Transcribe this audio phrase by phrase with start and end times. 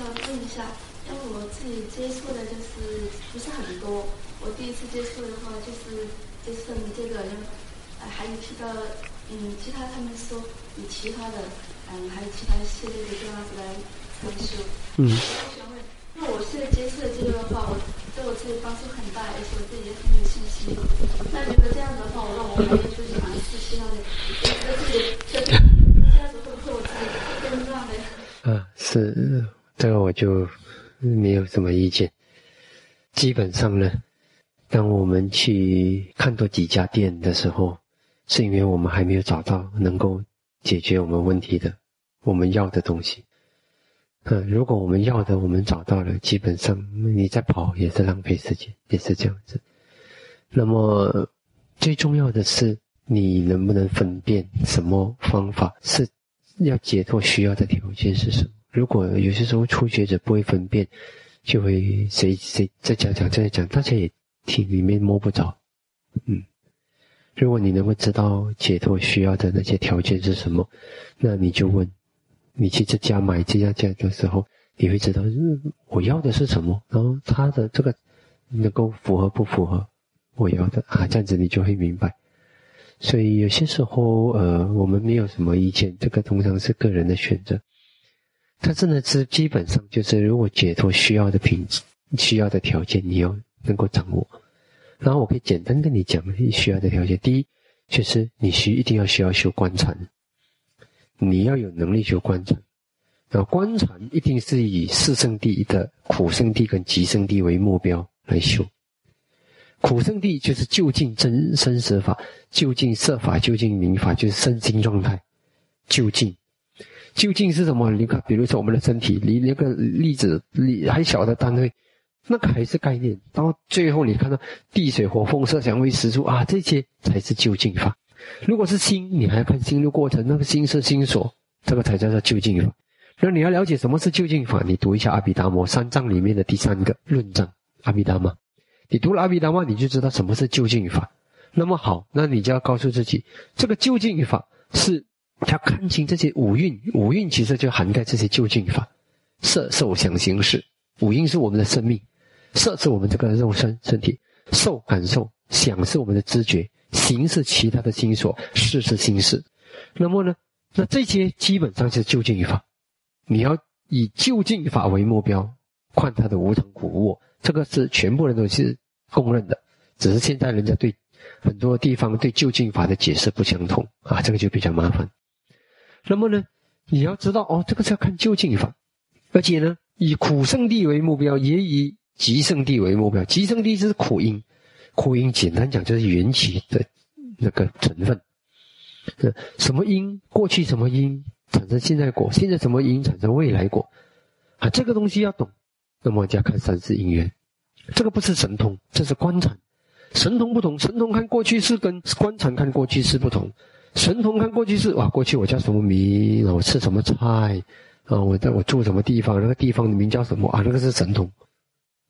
[0.00, 0.64] 想问一下，
[1.04, 4.08] 因为我自己接触的就是不是很多，
[4.40, 6.08] 我第一次接触的话就是
[6.40, 7.20] 就是你这个，
[8.00, 8.64] 呃，还有其他，
[9.28, 10.40] 嗯，其他他们说
[10.80, 11.44] 有其他的，
[11.92, 13.76] 嗯，还有其他系列的这样子来
[14.24, 14.64] 参修。
[14.96, 15.12] 嗯。
[15.12, 15.76] 我想问，
[16.16, 17.76] 因为我现在接触的这个的话，我
[18.16, 20.72] 对我自己帮助很大，而且我自己也很有信心。
[21.28, 24.00] 那如果这样的话，我让我还要去尝试其他的，
[24.64, 27.04] 我自己这这样子会不会我自己
[27.44, 27.92] 跟乱的？
[28.48, 29.44] 啊，是。
[29.80, 30.46] 这个我就
[30.98, 32.12] 没有什么意见。
[33.14, 33.90] 基本上呢，
[34.68, 37.78] 当我们去看多几家店的时候，
[38.26, 40.22] 是因为我们还没有找到能够
[40.62, 41.74] 解决我们问题的
[42.24, 43.24] 我们要的东西。
[44.24, 49.58] 嗯，如果我们要的我们找到了，基本上你再跑也是浪费时间，也是这样子。
[50.50, 51.26] 那么
[51.76, 52.76] 最重要的是，
[53.06, 56.06] 你能不能分辨什么方法是
[56.58, 58.50] 要解脱需要的条件是什么？
[58.70, 60.86] 如果有些时候初学者不会分辨，
[61.42, 64.10] 就会谁谁在讲讲在讲，大家也
[64.46, 65.58] 听里面摸不着。
[66.26, 66.44] 嗯，
[67.34, 70.68] 如果你能够知道解脱需要的那些条件是什么，
[71.18, 71.90] 那你就问，
[72.52, 74.46] 你去这家买这家店的时候，
[74.76, 77.94] 你会知道嗯我要的是什么，然后他的这个
[78.48, 79.86] 能够符合不符合
[80.36, 81.06] 我要的啊？
[81.08, 82.14] 这样子你就会明白。
[83.00, 87.60] 所以有些时候，呃，我们没有什么意见，这个通常是个人的选择。
[88.60, 91.80] 他真的是基本上就是，如果解脱需要的品质、
[92.18, 94.26] 需要的条件，你要能够掌握。
[94.98, 97.18] 然后我可以简单跟你讲需要的条件。
[97.18, 97.46] 第一，
[97.88, 99.96] 就是你需一定要需要修观禅，
[101.18, 102.62] 你要有能力修观禅。
[103.30, 108.66] 那观禅一定是以四圣谛的苦圣谛跟极圣谛为目标来修。
[109.80, 112.18] 苦圣谛就是就近真生死法，
[112.50, 115.22] 就近色法，就近名法，就是身心状态，
[115.88, 116.36] 就近。
[117.14, 117.90] 究竟是什么？
[117.90, 121.72] 你看，比如说我们的身体，你那个粒子，你还小的单位，
[122.28, 123.20] 那个还是概念。
[123.32, 124.38] 到最后，你看到
[124.72, 127.96] 地水火风色香味食住啊，这些才是究竟法。
[128.46, 131.34] 如果是心，你还要看心的过程，那个心是心所，
[131.64, 132.72] 这个才叫做究竟法。
[133.20, 137.48] 那你要了解什么是究竟法，你读一下阿毗达摩三藏里面的第三个论证
[137.82, 138.36] 阿毗达摩。
[138.88, 141.10] 你读了阿毗达摩，你就知道什么是究竟法。
[141.52, 143.24] 那么好，那你就要告诉自己，
[143.56, 145.04] 这个究竟法是。
[145.48, 148.88] 要看清这些五蕴，五蕴其实就涵盖这些究竟法，
[149.40, 150.64] 色、受、想、行、识。
[151.00, 152.00] 五蕴是我们的生命，
[152.54, 154.20] 色是我们这个肉身身体，
[154.52, 159.42] 受感受，想是我们的知觉，行是其他的心所，事是心事。
[159.94, 160.34] 那么呢，
[160.74, 162.64] 那这些基本上是究竟法。
[163.26, 163.56] 你要
[163.88, 165.54] 以究竟法为目标，
[165.94, 168.76] 看它的无常苦无我，这个是全部人都是
[169.10, 169.58] 公认的。
[169.96, 170.94] 只是现在人家对
[171.40, 175.10] 很多地方对就近法的解释不相同啊，这个就比较麻烦。
[176.06, 176.44] 那么呢，
[176.88, 178.74] 你要知道哦，这个是要看究竟法，
[179.32, 183.24] 而且呢，以苦圣地为目标，也以极圣地为目标。
[183.24, 184.42] 极圣地是苦因，
[184.94, 186.84] 苦因简单讲就是缘起的
[187.38, 188.20] 那个成分。
[189.58, 190.20] 什么因？
[190.28, 192.30] 过去什么因产生现在果？
[192.32, 193.88] 现在什么因产生未来果？
[194.58, 195.50] 啊，这个东西要懂。
[196.02, 197.30] 那么就要看三世因缘。
[197.94, 199.56] 这个不是神通，这是观察。
[200.12, 203.52] 神通不同，神通看过去式跟观察看过去式不同。
[203.94, 207.62] 神通看过去是哇，过去我叫什么名我吃什么菜
[208.04, 208.22] 啊？
[208.22, 209.40] 我在我住什么地方？
[209.40, 210.62] 那个地方的名叫什么啊？
[210.64, 211.30] 那个是神通，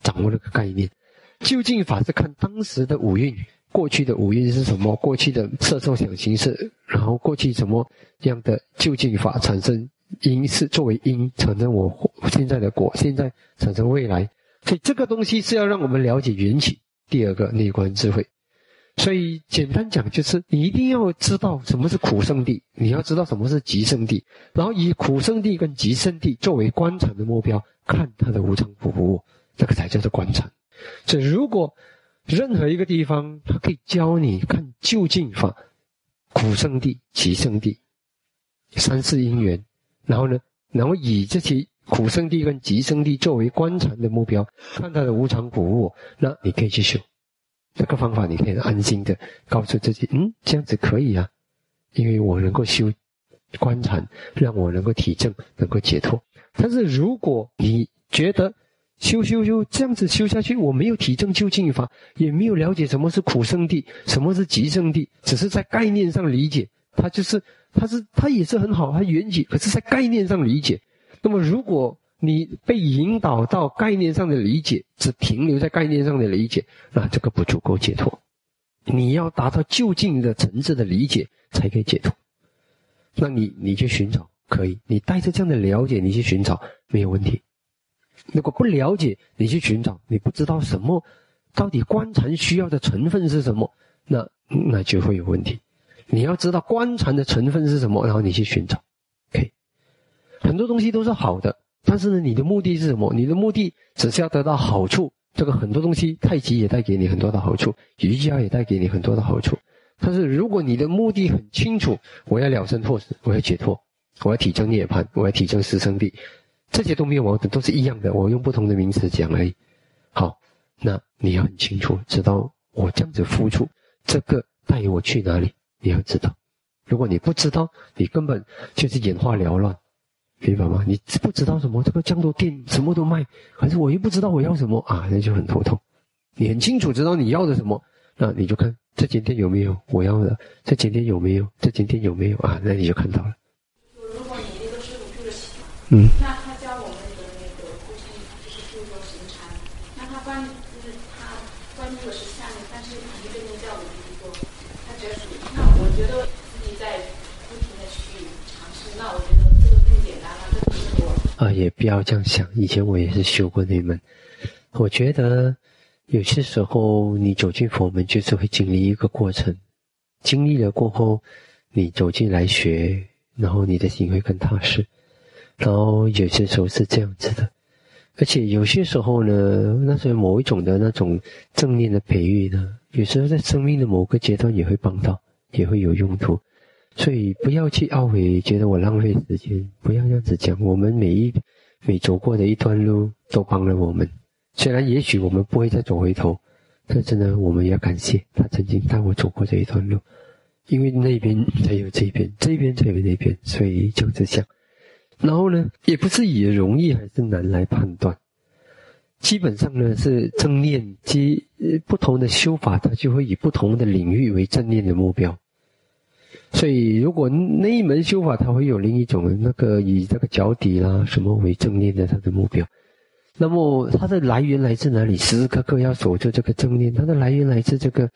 [0.02, 0.88] 掌握那个概念。
[1.40, 3.34] 究竟法是看当时的五蕴，
[3.72, 4.94] 过去的五蕴是什么？
[4.96, 7.90] 过去的色受想行识，然后过去什么
[8.24, 9.88] 样的究竟法产生
[10.20, 14.28] 因是作为因产生我现在的果，现在产生未来。
[14.64, 16.80] 所以这个东西是要让我们了解缘起。
[17.08, 18.26] 第二个内观智慧。
[19.00, 24.22] 所以简单讲，就是你一定要知道什么是苦圣地，你要知道什么是极圣地，
[24.52, 29.24] 然后以苦圣地跟极圣地作为观察的目标，看它的无常不无
[29.56, 30.50] 这个才叫做观察。
[31.06, 31.74] 所以如果
[32.26, 35.56] 任何一个地方，它可以教你看究竟法，
[36.34, 37.80] 苦圣地、极圣地、
[38.76, 39.64] 三世因缘，
[40.04, 40.38] 然后呢，
[40.72, 47.00] 然后以这些苦圣地跟极圣地作为观察的目标，看它的无常不无，那你可以去修。
[47.74, 49.16] 这个方法你可以安心的
[49.48, 51.28] 告诉自己，嗯，这样子可以啊，
[51.94, 52.92] 因为我能够修
[53.58, 56.22] 观禅，让我能够体证，能够解脱。
[56.52, 58.52] 但是如果你觉得
[58.98, 70.80] 修修修这样子修下去，我没有体证究竟法，也没有了解什么是苦圣地，什么是极圣地，只是在概念上理解，它就是，它是，它也是很好，它缘起，可是在概念上理解。
[71.22, 78.20] 那么如果你被引导到概念上的理解，只停留在概念上的理解，那这个不足够解脱。
[78.84, 82.14] 你要达到就近的层次的理解，才可以解脱。
[83.14, 87.42] 那你你去寻找可以，你带着这样的了解，你去寻找没有问题。
[88.32, 91.04] 如果不了解，你去寻找，你不知道什么，
[91.54, 93.72] 到底观禅需要的成分是什么，
[94.06, 95.60] 那那就会有问题。
[96.06, 98.82] 你要知道观禅的成分是什么，然后你去寻找。
[99.32, 99.52] OK，
[100.40, 103.12] 很多东西都是好的，但是呢，你的目的是什么？
[103.14, 105.12] 你的目的只是要得到好处。
[105.32, 109.56] 这个很多东西，太极也带给你很多的好处，瑜伽也带给你很多的好处。
[109.98, 111.96] 但是如果你的目的很清楚，
[112.26, 113.78] 我要了生脱死，我要解脱，
[114.24, 116.12] 我要体证涅槃，我要体证十生地。
[116.70, 118.12] 这些都没有矛盾，都是一样的。
[118.12, 119.54] 我用不同的名词讲而已。
[120.10, 120.38] 好，
[120.80, 123.68] 那你要很清楚，知道我这样子付出，
[124.04, 125.52] 这个带我去哪里？
[125.80, 126.34] 你要知道。
[126.86, 128.44] 如果你不知道，你根本
[128.74, 129.76] 就是眼花缭乱，
[130.40, 130.82] 明白吗？
[130.86, 133.24] 你不知道什么，这个降头店什么都卖，
[133.56, 135.78] 可是我又不知道我要什么啊，那就很头痛。
[136.34, 137.82] 你很清楚知道你要的什么，
[138.16, 142.60] 那你就看这间店有没有我要的，这间店有没有，这间店有没有啊？
[142.64, 143.34] 那你就看到了。
[144.14, 145.58] 如果你那个师傅住得起，
[145.90, 146.40] 嗯，那。
[161.40, 162.46] 啊，也不要这样想。
[162.54, 163.98] 以前我也是修过那门，
[164.72, 165.56] 我觉得
[166.08, 169.56] 有些时候你走进佛门，就是会经历一个过程。
[170.22, 171.22] 经历了过后，
[171.72, 173.02] 你走进来学，
[173.36, 174.86] 然后你的心会更踏实。
[175.56, 177.48] 然后有些时候是这样子的，
[178.18, 181.18] 而且有些时候呢，那是某一种的那种
[181.54, 185.18] 正念的培育呢，有时候在生命的某个阶段也会帮到，
[185.52, 186.38] 也会有用途。
[186.96, 189.70] 所以不要去懊悔，觉得我浪费时间。
[189.80, 191.32] 不要这样子讲，我们每一
[191.86, 194.08] 每走过的一段路都帮了我们。
[194.54, 196.38] 虽然也许我们不会再走回头，
[196.86, 199.98] 但是呢，我们要感谢他曾经带我走过这一段路，
[200.66, 204.46] 因为那边才有这边，这边才有那边，所以就这样。
[205.18, 208.18] 然后呢，也不是以容易还是难来判断，
[209.20, 211.46] 基本上呢是正念及
[211.86, 215.38] 不同的修法，它就会以不同的领域为正念的目标。
[216.52, 222.66] 所以，如果那一门修法，它会有另一种那个以这个脚底啦什么为正念的它的目标，
[223.38, 225.16] 那么它的来源来自哪里？
[225.16, 228.10] 时时刻刻要守住这个正念，它的来源来自这个，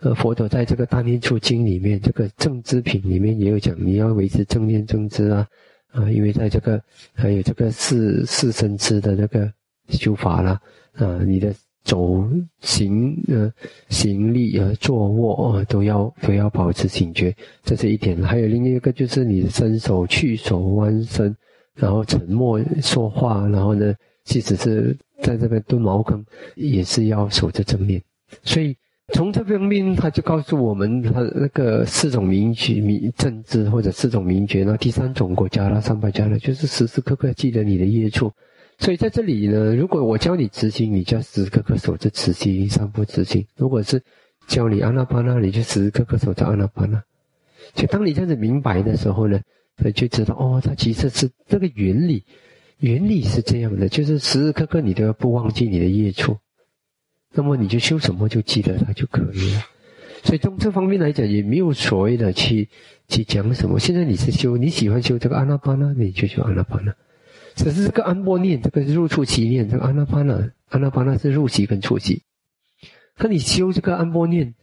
[0.00, 5.46] 呃，佛陀在这个《大念处经》里面，这个正知品里面也有讲，你要维持正念正知啊，
[5.92, 6.82] 啊，因为在这个
[7.14, 9.50] 还有这个四四生知的那个
[9.88, 10.60] 修法啦，
[10.94, 11.54] 啊，你的。
[11.88, 12.22] 走
[12.60, 13.50] 行呃
[13.88, 18.22] 行立呃坐卧啊都要都要保持警觉，这是一点。
[18.22, 21.34] 还有另一个就是你伸手去手弯身，
[21.74, 26.22] 然后沉默说话，然后呢，即使是在这边蹲茅坑，
[26.56, 28.02] 也是要守着正念。
[28.42, 28.76] 所以
[29.14, 34.62] 从这方面，他就告诉我们，他那个四种名觉、名政治或者四种名觉。
[34.62, 38.30] 那第三种国家那，三百家呢，就是时时刻刻记得你的业处。
[38.78, 44.00] 所以在这里呢，如果我教你持心，你就要时时刻刻守着持心，三不持心；如果是
[44.46, 47.02] 教你阿那巴那，你就时时刻刻守着阿那巴那。
[47.74, 49.40] 就当你这样子明白的时候呢，
[49.84, 52.24] 你就知道哦，它其实是这个原理，
[52.78, 56.38] 原理是这样的，就是时时刻刻你都要不忘记你的业处，
[57.32, 59.62] 那么你就修什么就记得它就可以了。
[60.22, 62.68] 所以从这方面来讲，也没有所谓的去
[63.08, 63.80] 去讲什么。
[63.80, 66.94] 现在你是修你喜欢修这个阿那巴那，你就修阿那巴那。
[67.58, 72.22] 只是这个安波念，这个入处起念，这个阿那巴那，阿那巴那是入息跟出息。
[73.18, 74.54] 那你修这个安波念，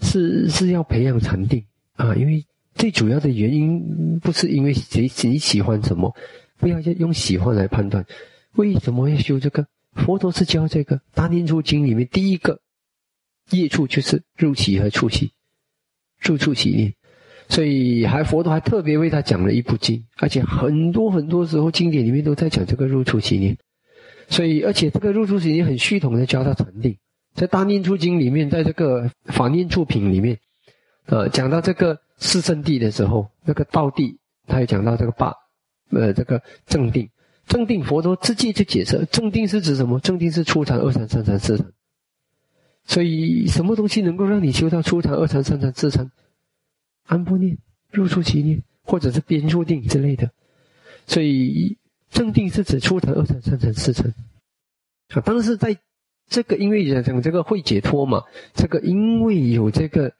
[0.00, 2.44] 是是要培养禅定啊，因为
[2.74, 6.14] 最主要的原因不是因为谁谁喜欢什么，
[6.58, 8.04] 不要用喜欢来判断。
[8.52, 9.66] 为什么要修这个？
[9.94, 12.62] 佛陀是教这个《大念处经》里面第一个
[13.50, 15.32] 业处就是入息和出息，
[16.18, 16.94] 入处起念。
[17.52, 23.54] 所以还佛陀还特别为他讲了一部经，而且很多很多时候经典里面都在讲这个入处起念。
[24.30, 26.96] 所以而且这个入处起念很系统的教他禅定，
[27.34, 30.38] 在大念处经里面，在这个法念处品里面，
[31.04, 35.34] 呃，讲到这个四圣地的时候，那个道地，他也讲到这个八，
[35.90, 37.10] 呃，这个正定，
[37.46, 40.00] 正定佛陀直接就解释，正定是指什么？
[40.00, 41.66] 正定是初禅、二禅、三禅、四禅。
[42.86, 46.10] 所以什么东西能够让你修到初禅、二禅、三禅、四禅？
[47.04, 47.56] 安波念、
[47.90, 50.30] 入出其念，或者是边入定之类的，
[51.06, 51.76] 所以
[52.10, 54.12] 正定是指初禅、二禅、三禅、四禅。
[55.14, 55.76] 啊，但是在
[56.28, 58.22] 这个因为讲这个会解脱嘛，
[58.54, 60.12] 这个因为有这个，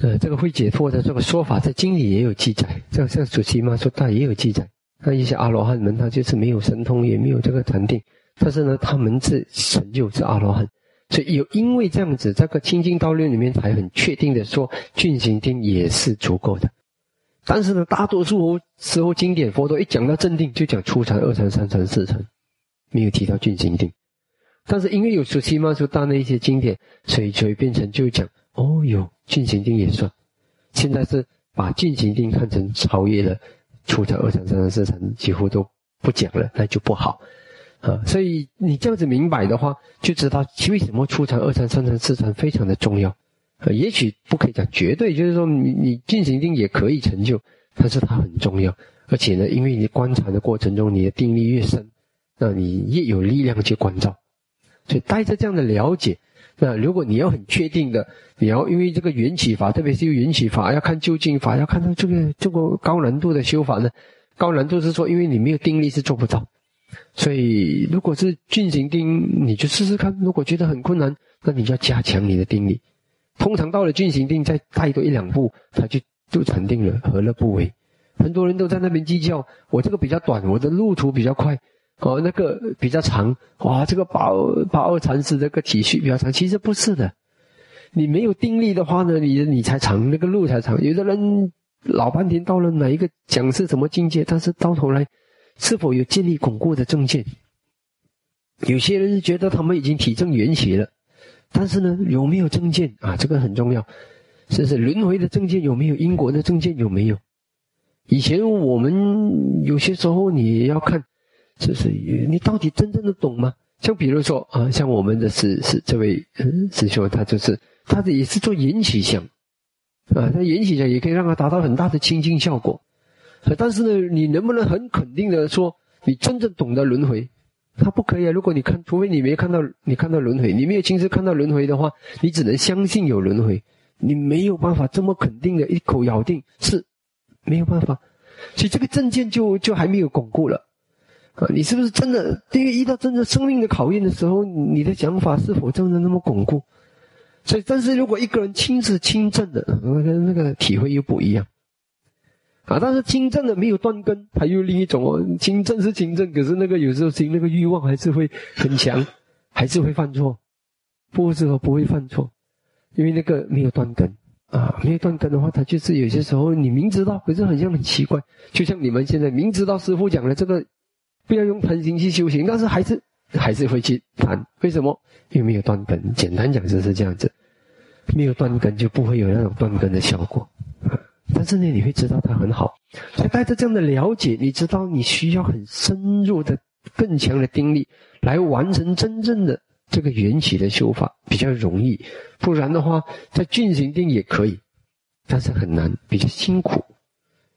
[0.00, 4.66] 呃，这个会解脱的这个说法，在经里也有记载，像像主席嘛说他也有记载，
[5.00, 8.02] 那一些阿罗汉们他就是没有神通，也没有这个禅定，
[8.38, 10.66] 但是呢，他们是成就是阿罗汉。
[11.10, 16.70] 所以有因为这样子，这个清净道论里面才很确定的说，俊行定也是足够的。
[17.46, 22.22] 但是呢，大多数时候经典佛陀一讲到正定，就讲初禅、二禅、三禅、四禅，
[22.90, 23.90] 没有提到进行定。
[24.66, 30.10] 但是因为有苏西曼苏大那一些经典，所以就会变成就讲哦，有进行定也算。
[30.74, 31.24] 现在是
[31.54, 33.34] 把进行定看成超越了
[33.86, 35.66] 初禅二禅三禅四禅，几乎都
[36.02, 37.18] 不讲了，那就不好
[37.80, 38.02] 啊。
[38.06, 43.16] 所以你这样子明白的话，就知道为什么出禅二禅三禅四禅非常的重要。
[43.58, 47.40] 呃，也许不可以讲绝对，就是说你你进行一定也可以成就，
[47.74, 48.76] 但是它很重要。
[49.08, 51.88] 而且呢，因为你观察的过程中，你的定力越深，
[52.38, 54.16] 那你越有力量去关照。
[54.86, 56.18] 所以带着这样的了解，
[56.58, 58.06] 那如果你要很确定的，
[58.38, 63.90] 你要因为这个缘起法，特别是缘起法，要看究竟法，要看到这个这个高难度的修法呢？
[64.36, 66.46] 高难度是说，因为你没有定力是做不到。
[67.14, 70.16] 所以如果是进行定，你就试试看。
[70.20, 72.80] 如果觉得很困难，那你就要加强你的定力。
[73.38, 77.72] 通常到了进行定，再带多一两步，他就就禅定了，何乐不为？
[78.16, 81.58] 很多人都在那边计较，我这个比较短，我的路途比较快。
[82.00, 84.30] 哦，那个比较长哇，这个八
[84.70, 87.12] 八二禅师这个体序比较长，其实不是的。
[87.92, 90.80] 你没有定力的话呢，你你才长，那个路才长。
[90.82, 91.52] 有的人
[91.82, 95.06] 老半天到了哪一个讲是什么境界，但是到头来
[95.58, 97.24] 是否有建立巩固的正见？
[98.66, 100.88] 有些人觉得他们已经体证缘起了，
[101.52, 103.16] 但是呢，有没有正见啊？
[103.16, 103.86] 这个很重要。
[104.48, 105.96] 是是轮回的正见有没有？
[105.96, 107.18] 因果的正见有没有？
[108.06, 111.04] 以前我们有些时候你要看。
[111.58, 113.52] 就是你到底真正的懂吗？
[113.80, 116.24] 像比如说啊，像我们的是是这位
[116.70, 119.20] 师兄，他就是他的也是做引起相，
[120.14, 122.80] 啊，他引起相也可以让他达到很大的清净效果。
[123.56, 127.28] 但是呢，你能不能很肯定的说你真正懂得轮回？
[127.80, 128.32] 他不可以啊！
[128.32, 133.62] 如果你看，除非你没看到你看到轮回，你没有亲自看到轮回的话，你只能相信有轮回，
[133.98, 136.84] 你没有办法这么肯定的一口咬定是
[137.44, 138.00] 没有办法。
[138.56, 140.66] 所以这个证件就就还没有巩固了。
[141.34, 142.42] 啊，你是不是真的？
[142.50, 146.60] 因为遇到真正生命的考验的时候，你的想法是否真的那么巩固？
[147.44, 151.46] 所以，但是如果一个人亲自亲证的，那个那个体会又不一样。
[152.68, 155.24] 啊，但是清正的没有断根，还有另一种哦。
[155.38, 159.06] 清正是清正，可是那个有时候心那个欲望还是会很强，
[159.50, 160.38] 还是会犯错。
[161.10, 162.30] 不是说不会犯错，
[162.94, 164.14] 因为那个没有断根
[164.50, 168.20] 啊，没有断根的话，他就是有些时候你明知道，可是好像很奇怪。
[168.52, 170.64] 就像你们现在明知道师傅讲的这个。
[171.26, 173.02] 不要用贪心去修行，但是还是
[173.34, 174.42] 还是会去贪。
[174.62, 174.98] 为什么？
[175.28, 176.14] 因为没有断根。
[176.14, 177.30] 简单讲就是这样子，
[178.16, 180.48] 没有断根就不会有那种断根的效果。
[181.34, 182.74] 但是呢，你会知道它很好。
[183.14, 186.58] 所以带着这样的了解，你知道你需要很深入的、
[186.96, 187.86] 更强的定力
[188.22, 192.00] 来完成真正的这个缘起的修法，比较容易。
[192.38, 194.58] 不然的话，在进行定也可以，
[195.26, 196.82] 但是很难，比较辛苦。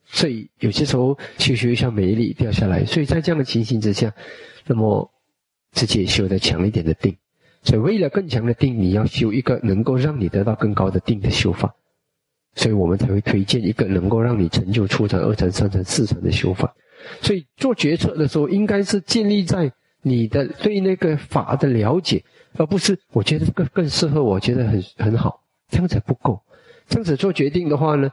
[0.05, 4.13] 所以有些时候修修一下没力掉下来，所以在这样的情形之下，
[4.65, 5.09] 那么
[5.71, 7.15] 直接修的强一点的定。
[7.63, 11.73] 所以为了更强的定，你要修一个能够让你得到更高的定的修法。
[12.55, 16.73] 所以我们才会推荐一个能够让你成就初禅、二禅、三禅、四禅的修法。
[17.21, 22.23] 所以做决策的时候，应该是建立在你的对那个法的了解，
[22.57, 26.39] 而不是我觉得这个更适合，我觉得很很好，这样子不够。
[26.87, 28.11] 这样子做决定的话呢，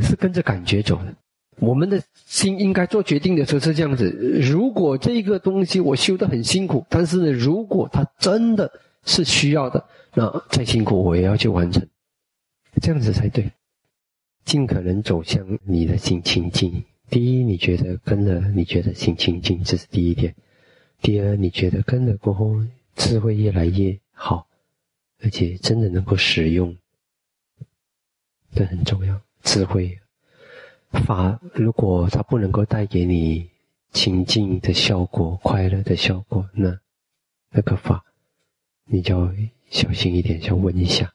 [0.00, 1.14] 是跟着感觉走的。
[1.58, 4.08] 我们的心应该做决定的时候是这样子：
[4.40, 8.70] 如果这个东西我修得很辛苦，但是，如果它真的
[9.04, 9.84] 是需要的，
[10.14, 11.86] 那再辛苦我也要去完成，
[12.80, 13.50] 这样子才对。
[14.44, 16.84] 尽可能走向你的心清净。
[17.08, 20.32] 第一，你觉得跟了，你觉得心清净，这是第一点；
[21.00, 22.56] 第二，你觉得跟了过后，
[22.96, 24.46] 智慧越来越好，
[25.22, 26.76] 而且真的能够使用，
[28.54, 29.98] 这很重要，智慧。
[30.90, 33.48] 法如果它不能够带给你
[33.92, 36.78] 清净的效果、快乐的效果，那
[37.50, 38.04] 那个法
[38.84, 39.34] 你就要
[39.70, 41.12] 小心一点，要问一下。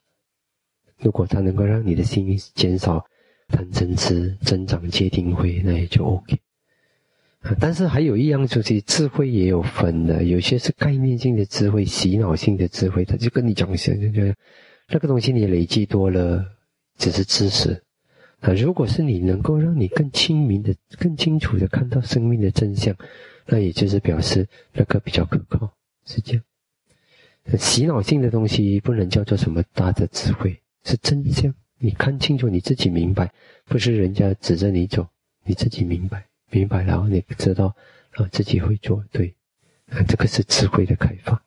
[0.96, 3.06] 如果它能够让你的心减少
[3.48, 6.38] 贪嗔痴、增长戒定慧，那也就 OK。
[7.58, 14.34] 但是还有一样东西，智慧也有分的，有些是概念性的智慧、洗脑性的智慧，他就跟你讲一下，就觉得
[14.88, 16.44] 那个东西你累积多了，
[16.98, 17.82] 只是知识。
[18.40, 22.94] 啊，如果是你能够让你更清明的、更清楚的看到生命的真相，
[23.46, 25.72] 那也就是表示那个比较可靠，
[26.04, 26.42] 是这样。
[27.56, 31.54] 洗脑性的东西不能叫做什么大的智慧，是真相。
[31.78, 33.32] 你看清楚，你自己明白，
[33.64, 35.06] 不是人家指着你走，
[35.44, 37.74] 你自己明白，明白然后你知道，
[38.12, 39.34] 啊，自己会做对，
[39.90, 41.36] 啊，这个是智慧的开发。